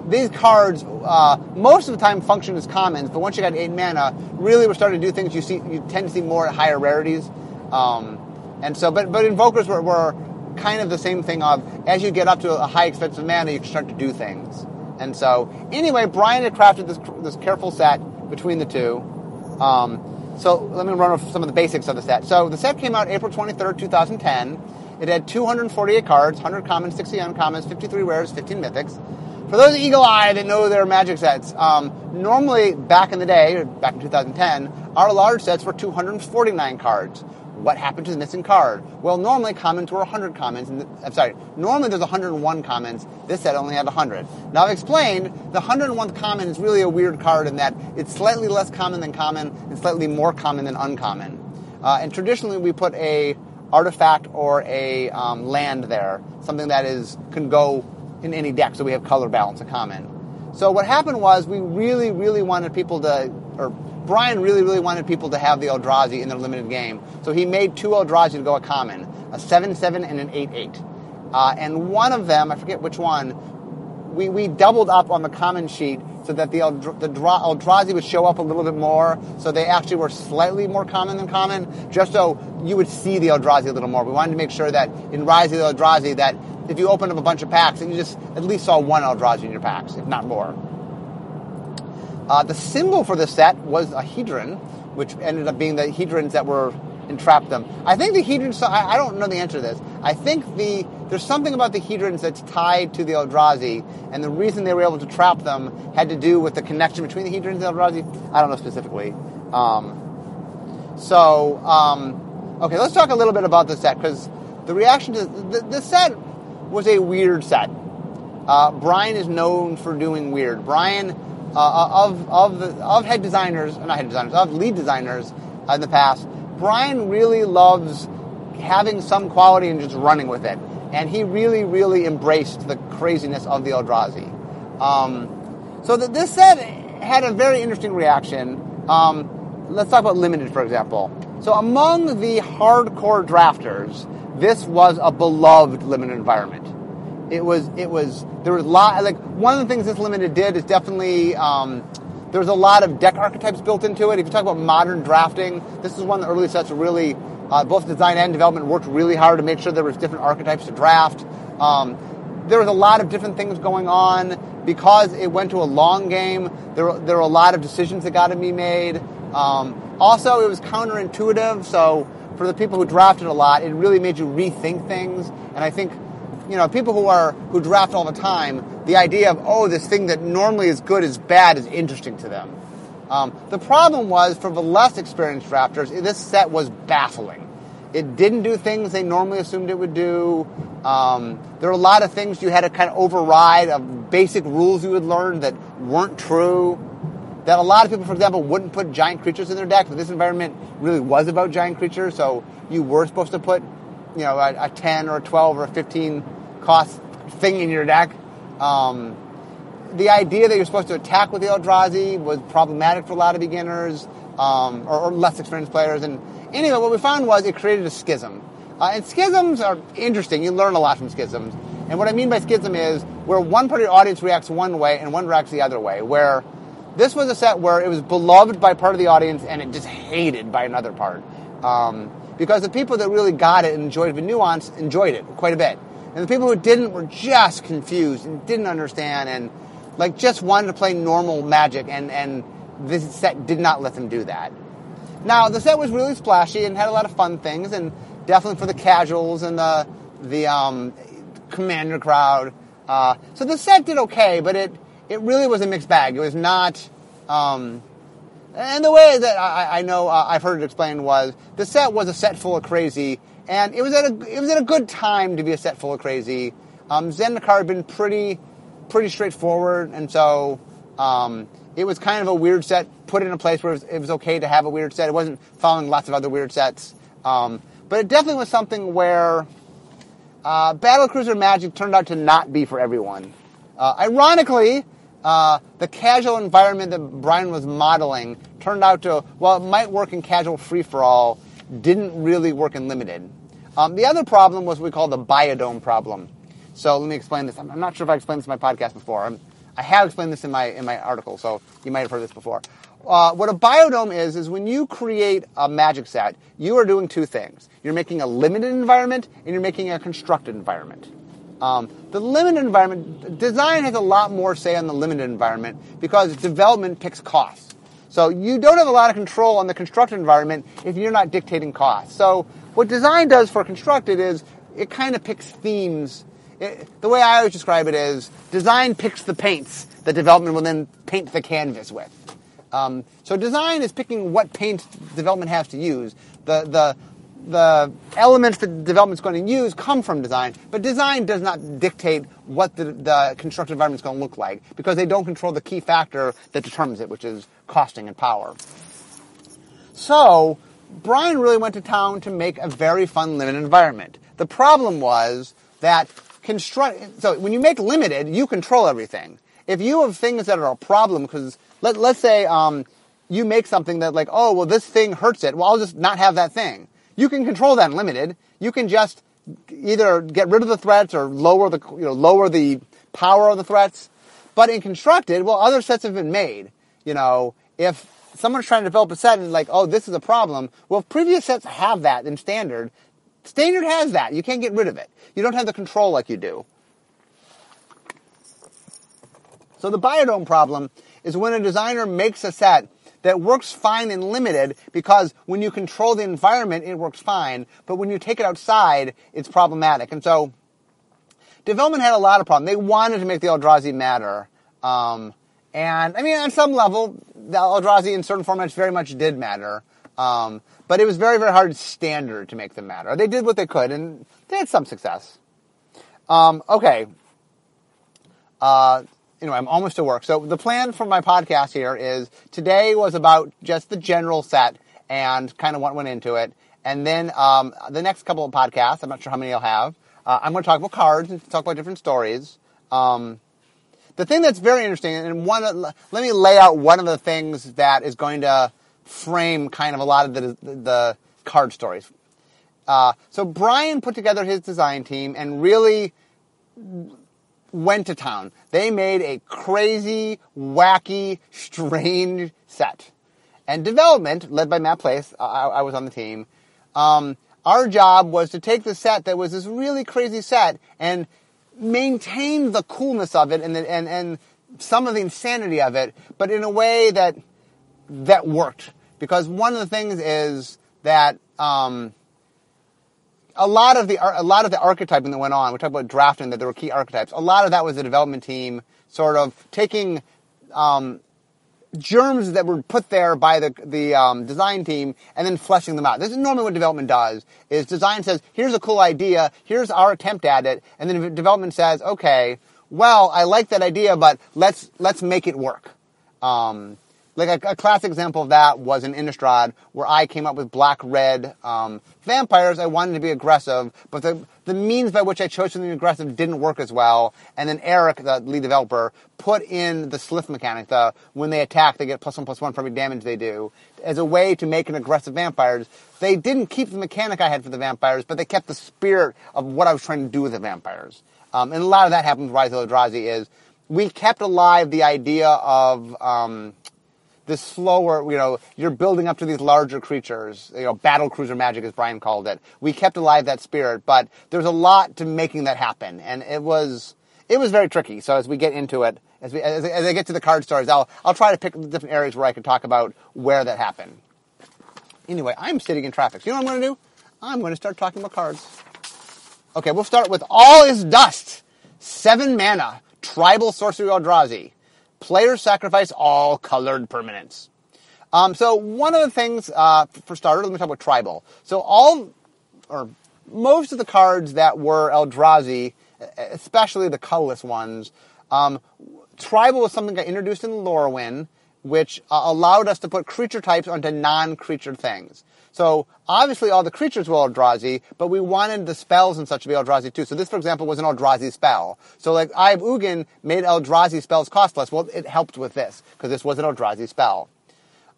[0.09, 3.71] these cards uh, most of the time function as commons, but once you got eight
[3.71, 6.55] mana, really we're starting to do things you see you tend to see more at
[6.55, 7.29] higher rarities.
[7.73, 8.21] Um,
[8.65, 10.15] and so, but but invokers were, were
[10.57, 13.53] kind of the same thing of as you get up to a high expensive mana,
[13.53, 14.67] you can start to do things.
[14.99, 17.99] And so, anyway, Brian had crafted this this careful set
[18.31, 18.99] between the two.
[19.61, 22.25] Um, so let me run over some of the basics of the set.
[22.25, 24.61] So the set came out April 23rd, 2010.
[25.01, 28.99] It had 248 cards, 100 commons, 60 uncommons, 53 rares, 15 mythics.
[29.51, 33.63] For those eagle eye that know their magic sets, um, normally back in the day,
[33.81, 37.25] back in 2010, our large sets were 249 cards.
[37.57, 38.83] What happened to the missing card?
[39.03, 40.69] Well, normally comments were 100 commons.
[40.69, 43.07] The, I'm sorry, normally there's 101 comments.
[43.27, 44.27] This set only had 100.
[44.53, 48.49] Now I've explained the 101th common is really a weird card in that it's slightly
[48.49, 51.41] less common than common and slightly more common than uncommon.
[51.83, 53.37] Uh, and traditionally we put a
[53.73, 57.85] artifact or a um, land there, something that is can go
[58.23, 60.11] in any deck, so we have color balance, a common.
[60.55, 63.71] So what happened was we really, really wanted people to, or
[64.07, 67.03] Brian really, really wanted people to have the Eldrazi in their limited game.
[67.23, 71.33] So he made two Eldrazi to go a common, a 7-7 and an 8-8.
[71.33, 75.29] Uh, and one of them, I forget which one, we, we doubled up on the
[75.29, 79.19] common sheet so that the, Eldra- the Eldrazi would show up a little bit more.
[79.39, 83.29] So they actually were slightly more common than common, just so you would see the
[83.29, 84.05] Eldrazi a little more.
[84.05, 86.37] We wanted to make sure that in Rise of the Eldrazi that
[86.69, 89.03] if you opened up a bunch of packs, and you just at least saw one
[89.03, 90.55] Eldrazi in your packs, if not more.
[92.29, 94.59] Uh, the symbol for the set was a hedron,
[94.95, 96.73] which ended up being the hedrons that were
[97.09, 97.67] entrapped them.
[97.85, 98.63] I think the hedrons.
[98.63, 99.81] I, I don't know the answer to this.
[100.03, 104.31] I think the there's something about the hedrons that's tied to the Eldrazi, and the
[104.31, 107.31] reason they were able to trap them had to do with the connection between the
[107.31, 108.33] hedrons and the Eldrazi.
[108.33, 109.15] I don't know specifically.
[109.53, 110.01] Um,
[110.97, 114.29] so, um, okay, let's talk a little bit about the set because
[114.67, 116.17] the reaction to the, the set
[116.71, 117.71] was a weird set.
[118.47, 120.65] Uh, Brian is known for doing weird.
[120.65, 121.17] Brian,
[121.57, 125.33] uh, of of the of head designers, not head designers, of lead designers
[125.73, 126.27] in the past,
[126.59, 128.09] Brian really loves
[128.61, 130.59] having some quality and just running with it.
[130.93, 134.31] And he really, really embraced the craziness of the Eldrazi.
[134.81, 136.59] Um, so the, this set
[137.03, 138.85] had a very interesting reaction.
[138.89, 141.11] Um, let's talk about limited, for example.
[141.41, 144.09] So among the hardcore drafters,
[144.41, 146.67] this was a beloved limited environment.
[147.31, 150.35] It was, it was, there was a lot, like, one of the things this limited
[150.35, 151.83] did is definitely, um,
[152.31, 154.19] there was a lot of deck archetypes built into it.
[154.19, 157.17] If you talk about modern drafting, this is one of the early sets really,
[157.51, 160.67] uh, both design and development worked really hard to make sure there was different archetypes
[160.67, 161.25] to draft.
[161.61, 161.97] Um,
[162.49, 166.09] there was a lot of different things going on because it went to a long
[166.09, 166.51] game.
[166.75, 169.01] There, there were a lot of decisions that got to be made.
[169.33, 172.07] Um, also, it was counterintuitive, so
[172.37, 175.29] for the people who drafted a lot, it really made you rethink things.
[175.29, 175.93] And I think,
[176.49, 179.87] you know, people who are who draft all the time, the idea of oh, this
[179.87, 182.55] thing that normally is good is bad is interesting to them.
[183.11, 187.41] Um, the problem was for the less experienced drafters, this set was baffling.
[187.93, 190.47] It didn't do things they normally assumed it would do.
[190.85, 194.45] Um, there were a lot of things you had to kind of override of basic
[194.45, 196.79] rules you had learned that weren't true
[197.45, 199.99] that a lot of people, for example, wouldn't put giant creatures in their deck, but
[199.99, 203.63] this environment really was about giant creatures, so you were supposed to put,
[204.17, 206.25] you know, a, a 10 or a 12 or a 15
[206.65, 208.11] cost thing in your deck.
[208.61, 209.17] Um,
[209.95, 213.35] the idea that you're supposed to attack with the Eldrazi was problematic for a lot
[213.35, 216.03] of beginners um, or, or, less experienced players.
[216.03, 216.21] And
[216.53, 218.43] anyway, what we found was it created a schism.
[218.81, 220.43] Uh, and schisms are interesting.
[220.43, 221.55] You learn a lot from schisms.
[221.89, 224.79] And what I mean by schism is where one part of your audience reacts one
[224.79, 226.03] way and one reacts the other way.
[226.03, 226.43] Where
[226.97, 229.71] this was a set where it was beloved by part of the audience and it
[229.71, 231.23] just hated by another part.
[231.63, 235.53] Um, because the people that really got it and enjoyed the nuance enjoyed it quite
[235.53, 235.79] a bit.
[236.15, 239.51] And the people who didn't were just confused and didn't understand and
[239.99, 242.45] like just wanted to play normal magic and, and
[242.81, 244.53] this set did not let them do that.
[245.25, 247.93] Now the set was really splashy and had a lot of fun things and
[248.27, 249.87] definitely for the casuals and the
[250.23, 250.93] the um,
[251.51, 252.55] commander crowd.
[252.89, 254.73] Uh, so the set did okay, but it
[255.09, 256.17] it really was a mixed bag.
[256.17, 256.89] It was not.
[257.29, 257.83] Um,
[258.55, 261.93] and the way that I, I know uh, I've heard it explained was the set
[261.93, 263.19] was a set full of crazy,
[263.49, 265.79] and it was at a it was at a good time to be a set
[265.79, 266.55] full of crazy.
[266.91, 268.39] Um, Zendikar had been pretty
[268.89, 270.61] pretty straightforward, and so
[270.99, 273.83] um, it was kind of a weird set put in a place where it was,
[273.85, 275.09] it was, okay to have a weird set.
[275.09, 279.47] It wasn't following lots of other weird sets, um, but it definitely was something where
[280.45, 283.33] uh, Battle Cruiser Magic turned out to not be for everyone.
[283.79, 284.85] Uh, ironically,
[285.25, 290.13] uh, the casual environment that Brian was modeling turned out to, well, it might work
[290.13, 291.39] in casual free for all,
[291.81, 293.29] didn't really work in limited.
[293.77, 296.29] Um, the other problem was what we call the biodome problem.
[296.75, 297.59] So let me explain this.
[297.59, 299.25] I'm, I'm not sure if I explained this in my podcast before.
[299.25, 299.41] I'm,
[299.77, 302.33] i have explained this in my in my article, so you might have heard this
[302.33, 302.63] before.
[303.07, 307.09] Uh, what a biodome is is when you create a magic set, you are doing
[307.09, 307.69] two things.
[307.83, 311.11] You're making a limited environment and you're making a constructed environment.
[311.61, 316.37] Um, the limited environment, design has a lot more say on the limited environment because
[316.37, 317.74] development picks costs.
[318.15, 321.33] So you don't have a lot of control on the constructed environment if you're not
[321.33, 322.15] dictating costs.
[322.15, 324.45] So what design does for constructed is
[324.77, 326.25] it kind of picks themes.
[326.61, 330.63] It, the way I always describe it is design picks the paints that development will
[330.63, 332.37] then paint the canvas with.
[332.73, 336.15] Um, so design is picking what paint development has to use.
[336.45, 336.97] The, the,
[337.47, 341.79] the elements that development is going to use come from design, but design does not
[341.79, 345.53] dictate what the, the constructed environment is going to look like because they don't control
[345.53, 348.55] the key factor that determines it, which is costing and power.
[349.93, 350.59] So,
[351.03, 354.19] Brian really went to town to make a very fun limited environment.
[354.37, 356.09] The problem was that
[356.43, 359.39] construct, so when you make limited, you control everything.
[359.67, 362.85] If you have things that are a problem, because let, let's say, um,
[363.29, 365.57] you make something that like, oh, well, this thing hurts it.
[365.57, 366.89] Well, I'll just not have that thing.
[367.17, 368.37] You can control that in limited.
[368.59, 369.23] You can just
[369.71, 372.81] either get rid of the threats or lower the you know lower the
[373.13, 374.11] power of the threats.
[374.55, 376.71] But in constructed, well, other sets have been made.
[377.05, 380.21] You know, if someone's trying to develop a set and like, oh, this is a
[380.21, 380.71] problem.
[380.89, 382.91] Well, previous sets have that in standard.
[383.45, 384.33] Standard has that.
[384.33, 385.11] You can't get rid of it.
[385.35, 386.65] You don't have the control like you do.
[389.79, 390.91] So the biodome problem
[391.25, 392.89] is when a designer makes a set
[393.25, 397.67] that works fine and limited because when you control the environment, it works fine.
[397.87, 400.13] But when you take it outside, it's problematic.
[400.13, 400.53] And so
[401.65, 402.69] development had a lot of problems.
[402.69, 404.49] They wanted to make the Eldrazi matter.
[404.83, 405.33] Um,
[405.73, 409.83] and I mean, on some level, the Eldrazi in certain formats very much did matter.
[410.19, 413.17] Um, but it was very, very hard standard to make them matter.
[413.17, 415.39] They did what they could, and they had some success.
[416.29, 417.07] Um, okay.
[418.61, 419.05] Uh,
[419.41, 420.25] anyway, I'm almost to work.
[420.25, 424.77] So the plan for my podcast here is today was about just the general set
[425.09, 426.53] and kind of what went into it.
[426.85, 429.95] And then um, the next couple of podcasts, I'm not sure how many I'll have.
[430.27, 432.59] Uh, I'm going to talk about cards and talk about different stories.
[432.91, 433.41] Um,
[434.17, 437.75] the thing that's very interesting, and one, let me lay out one of the things
[437.75, 438.73] that is going to
[439.05, 442.11] frame kind of a lot of the, the, card stories.
[442.89, 446.15] Uh, so Brian put together his design team and really
[447.75, 448.53] went to town.
[448.71, 453.11] They made a crazy, wacky, strange set.
[453.67, 456.47] And development, led by Matt Place, I, I was on the team.
[456.95, 461.27] Um, our job was to take the set that was this really crazy set and
[461.77, 464.39] maintain the coolness of it and, the, and, and
[464.79, 467.37] some of the insanity of it, but in a way that
[468.09, 468.93] that worked.
[469.19, 472.13] Because one of the things is that um,
[473.57, 475.73] a lot of the a lot of the archetyping that went on.
[475.73, 477.33] We talked about drafting that there were key archetypes.
[477.33, 480.23] A lot of that was the development team sort of taking
[480.73, 481.21] um,
[481.97, 486.07] germs that were put there by the the um, design team and then fleshing them
[486.07, 486.21] out.
[486.21, 487.45] This is normally what development does.
[487.71, 489.53] Is design says, "Here's a cool idea.
[489.65, 492.59] Here's our attempt at it," and then development says, "Okay,
[492.91, 495.91] well, I like that idea, but let's let's make it work."
[496.43, 496.99] Um,
[497.37, 500.71] like a, a, classic example of that was in Innistrad, where I came up with
[500.71, 502.79] black red um, vampires.
[502.79, 505.91] I wanted to be aggressive, but the the means by which I chose to be
[505.91, 507.35] aggressive didn't work as well.
[507.57, 511.99] And then Erik, the lead developer, put in the Slith mechanic, the when they attack,
[511.99, 514.67] they get plus one plus one for every damage they do, as a way to
[514.67, 515.89] make an aggressive vampires.
[516.21, 519.37] They didn't keep the mechanic I had for the vampires, but they kept the spirit
[519.55, 521.23] of what I was trying to do with the vampires.
[521.53, 523.49] Um, and a lot of that happened with Rise of Eldrazi is
[523.89, 526.73] we kept alive the idea of um,
[527.47, 531.55] this slower, you know, you're building up to these larger creatures, you know, battle cruiser
[531.55, 532.61] magic as Brian called it.
[532.81, 536.63] We kept alive that spirit, but there's a lot to making that happen, and it
[536.63, 537.15] was
[537.49, 538.21] it was very tricky.
[538.21, 540.65] So as we get into it, as we as, as I get to the card
[540.65, 543.65] stories, I'll I'll try to pick the different areas where I can talk about where
[543.65, 544.19] that happened.
[545.29, 546.43] Anyway, I'm sitting in traffic.
[546.43, 546.99] So you know what I'm going to do?
[547.43, 548.67] I'm going to start talking about cards.
[549.77, 551.63] Okay, we'll start with All is Dust.
[551.99, 554.73] Seven mana, tribal sorcery Eldrazi.
[555.25, 557.69] Players sacrifice all colored permanents.
[558.31, 561.45] Um, so one of the things, uh, for starters, let me talk about tribal.
[561.63, 562.29] So all,
[562.91, 563.09] or
[563.51, 565.95] most of the cards that were Eldrazi,
[566.37, 568.13] especially the colorless ones,
[568.51, 568.81] um,
[569.39, 571.49] tribal was something that introduced in Lorwyn,
[571.83, 575.43] which uh, allowed us to put creature types onto non-creature things.
[575.75, 579.69] So obviously all the creatures were Eldrazi, but we wanted the spells and such to
[579.69, 580.25] be Eldrazi too.
[580.25, 581.99] So this, for example, was an Eldrazi spell.
[582.17, 584.93] So like Eye of Ugin made Eldrazi spells cost less.
[584.93, 587.49] Well, it helped with this because this was an Eldrazi spell.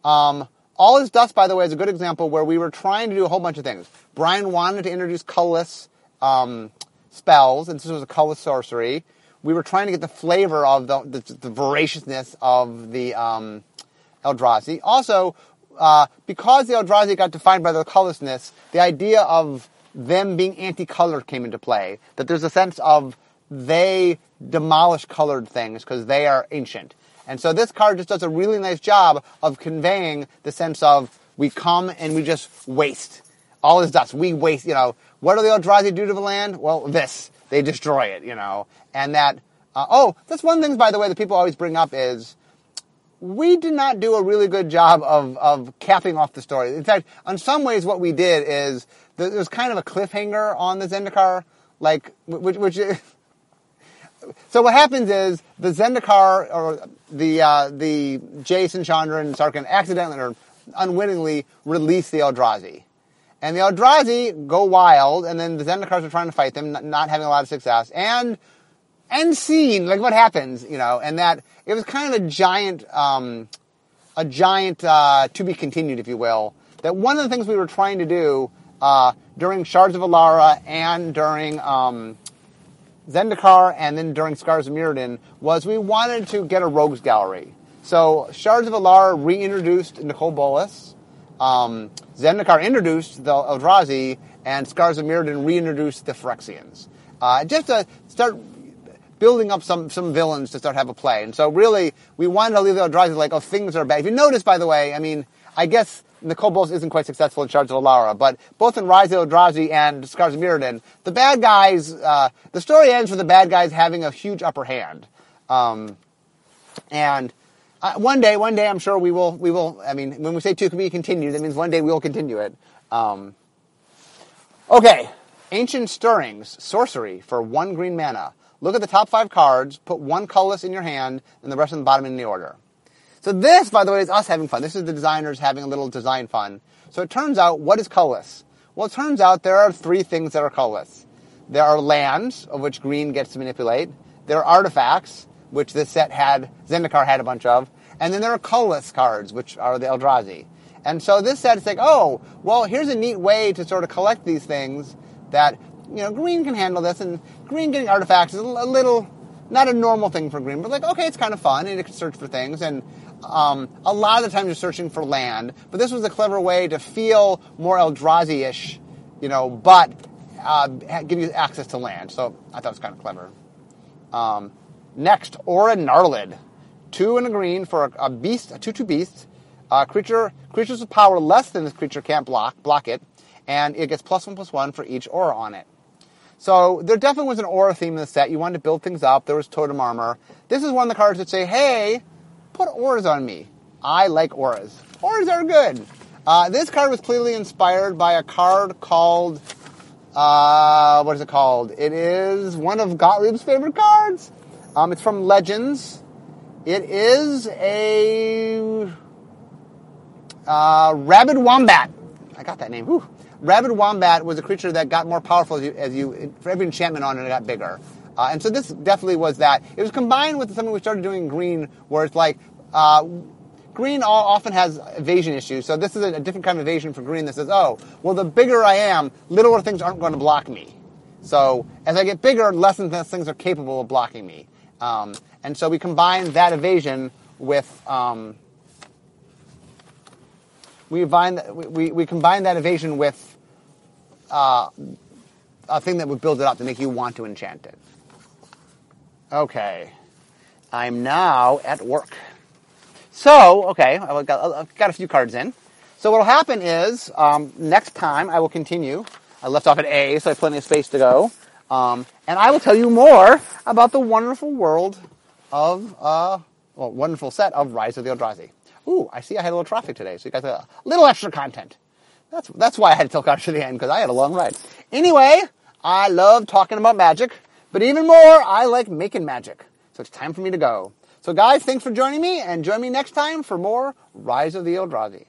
[0.04, 3.08] Um, all is Dust, by the way, is a good example where we were trying
[3.08, 3.88] to do a whole bunch of things.
[4.14, 5.88] Brian wanted to introduce colorless
[6.20, 6.70] um,
[7.10, 9.02] spells, and this was a colorless sorcery.
[9.42, 13.64] We were trying to get the flavor of the, the, the voraciousness of the um,
[14.26, 14.80] Eldrazi.
[14.82, 15.34] Also,
[15.78, 21.20] uh, because the Eldrazi got defined by their colorlessness, the idea of them being anti-color
[21.20, 21.98] came into play.
[22.16, 23.16] That there's a sense of
[23.50, 26.94] they demolish colored things because they are ancient.
[27.26, 31.18] And so this card just does a really nice job of conveying the sense of
[31.36, 33.22] we come and we just waste.
[33.62, 34.14] All is dust.
[34.14, 34.94] We waste, you know.
[35.20, 36.58] What do the Eldrazi do to the land?
[36.58, 37.30] Well, this.
[37.48, 38.66] They destroy it, you know.
[38.94, 39.38] And that,
[39.74, 42.36] uh, oh, that's one thing, by the way, that people always bring up is
[43.20, 46.74] we did not do a really good job of, of capping off the story.
[46.74, 50.78] In fact, in some ways, what we did is there's kind of a cliffhanger on
[50.78, 51.44] the Zendikar,
[51.80, 52.78] like which, which
[54.48, 60.18] so what happens is the Zendikar or the uh, the Jace, Chandra, and Sarkhan accidentally
[60.18, 60.34] or
[60.76, 62.82] unwittingly release the Eldrazi.
[63.42, 67.10] And the Eldrazi go wild, and then the Zendikars are trying to fight them, not
[67.10, 67.90] having a lot of success.
[67.90, 68.38] And
[69.10, 72.84] end scene, like what happens, you know, and that it was kind of a giant,
[72.92, 73.48] um,
[74.16, 76.54] a giant uh, to be continued, if you will.
[76.82, 80.62] That one of the things we were trying to do uh, during Shards of Alara
[80.66, 82.18] and during um,
[83.08, 87.52] Zendikar and then during Scars of Mirrodin was we wanted to get a rogues gallery.
[87.82, 90.94] So Shards of Alara reintroduced Nicol Bolas.
[91.38, 96.88] Um, Zendikar introduced the Eldrazi, and Scars of Mirrodin reintroduced the Phyrexians.
[97.20, 98.36] Uh, just to start
[99.18, 101.22] building up some, some villains to start have a play.
[101.24, 104.00] And so really, we wanted to leave the Eldrazi like, oh, things are bad.
[104.00, 105.26] If you notice, by the way, I mean,
[105.56, 109.12] I guess Nicol Bolas isn't quite successful in Shards of Alara, but both in Rise
[109.12, 113.24] of Eldrazi and Scars of Mirrodin, the bad guys, uh, the story ends with the
[113.24, 115.06] bad guys having a huge upper hand.
[115.48, 115.96] Um,
[116.90, 117.32] and
[117.82, 120.40] uh, one day, one day, I'm sure we will, we will, I mean, when we
[120.40, 122.56] say to be continued, that means one day we will continue it.
[122.90, 123.34] Um,
[124.70, 125.08] okay.
[125.52, 128.32] Ancient Stirrings, sorcery for one green mana.
[128.60, 131.72] Look at the top five cards, put one colorless in your hand, and the rest
[131.72, 132.56] on the bottom in the order.
[133.20, 134.62] So this, by the way, is us having fun.
[134.62, 136.60] This is the designers having a little design fun.
[136.90, 138.44] So it turns out, what is colorless?
[138.74, 141.06] Well, it turns out there are three things that are colorless.
[141.48, 143.90] There are lands, of which green gets to manipulate.
[144.26, 147.70] There are artifacts, which this set had, Zendikar had a bunch of.
[148.00, 150.46] And then there are colorless cards, which are the Eldrazi.
[150.84, 153.90] And so this set is like, oh, well, here's a neat way to sort of
[153.90, 154.96] collect these things
[155.30, 155.58] that
[155.90, 159.08] you know, green can handle this, and green getting artifacts is a little,
[159.50, 161.84] not a normal thing for green, but like, okay, it's kind of fun, and it
[161.84, 162.82] can search for things, and
[163.24, 166.40] um, a lot of the time you're searching for land, but this was a clever
[166.40, 168.78] way to feel more Eldrazi-ish,
[169.20, 169.92] you know, but
[170.42, 172.10] uh, give you access to land.
[172.10, 173.30] So I thought it was kind of clever.
[174.12, 174.52] Um,
[174.94, 176.38] next, Aura Gnarlid.
[176.92, 179.26] Two and a green for a, a beast, a 2-2 beast.
[179.70, 183.02] Uh, creature, creatures with power less than this creature can't block, block it,
[183.48, 185.66] and it gets plus one plus one for each aura on it.
[186.38, 188.30] So there definitely was an aura theme in the set.
[188.30, 189.26] You wanted to build things up.
[189.26, 190.18] There was totem armor.
[190.48, 192.02] This is one of the cards that say, hey,
[192.52, 193.46] put auras on me.
[193.82, 194.80] I like auras.
[195.02, 195.86] Auras are good.
[196.26, 199.40] Uh, this card was clearly inspired by a card called,
[200.14, 201.70] uh, what is it called?
[201.70, 204.32] It is one of Gottlieb's favorite cards.
[204.74, 206.02] Um, it's from Legends.
[206.64, 208.92] It is a
[210.46, 211.90] uh, Rabid Wombat.
[212.36, 212.86] I got that name.
[212.86, 213.08] Whew.
[213.46, 216.66] Rabid Wombat was a creature that got more powerful as you, as you for every
[216.66, 217.78] enchantment on it, it got bigger.
[218.18, 219.62] Uh, and so this definitely was that.
[219.76, 222.38] It was combined with something we started doing in green, where it's like
[222.74, 223.06] uh,
[223.72, 225.64] green often has evasion issues.
[225.64, 228.24] So this is a, different kind of evasion for green that says, oh, well, the
[228.24, 230.74] bigger I am, littler things aren't going to block me.
[231.22, 234.48] So as I get bigger, less and less things are capable of blocking me.
[234.80, 238.36] Um, and so we combine that evasion with um,
[240.88, 243.35] we combine, we, we combine that evasion with
[244.30, 244.68] uh,
[245.68, 247.78] a thing that would build it up to make you want to enchant it.
[249.32, 249.90] Okay.
[250.72, 252.16] I'm now at work.
[253.12, 255.54] So, okay, I've got, I've got a few cards in.
[255.98, 259.04] So what'll happen is, um, next time I will continue.
[259.42, 261.32] I left off at A, so I have plenty of space to go.
[261.70, 264.98] Um, and I will tell you more about the wonderful world
[265.50, 266.38] of, uh,
[266.74, 268.50] well, wonderful set of Rise of the Eldrazi.
[268.86, 271.30] Ooh, I see I had a little traffic today, so you got a little extra
[271.30, 271.76] content.
[272.30, 274.34] That's, that's why I had to till to the end, because I had a long
[274.34, 274.56] ride.
[274.92, 275.42] Anyway,
[275.82, 277.32] I love talking about magic,
[277.72, 279.64] but even more, I like making magic.
[279.92, 280.92] So it's time for me to go.
[281.20, 284.64] So guys, thanks for joining me, and join me next time for more Rise of
[284.64, 285.26] the Eldrazi.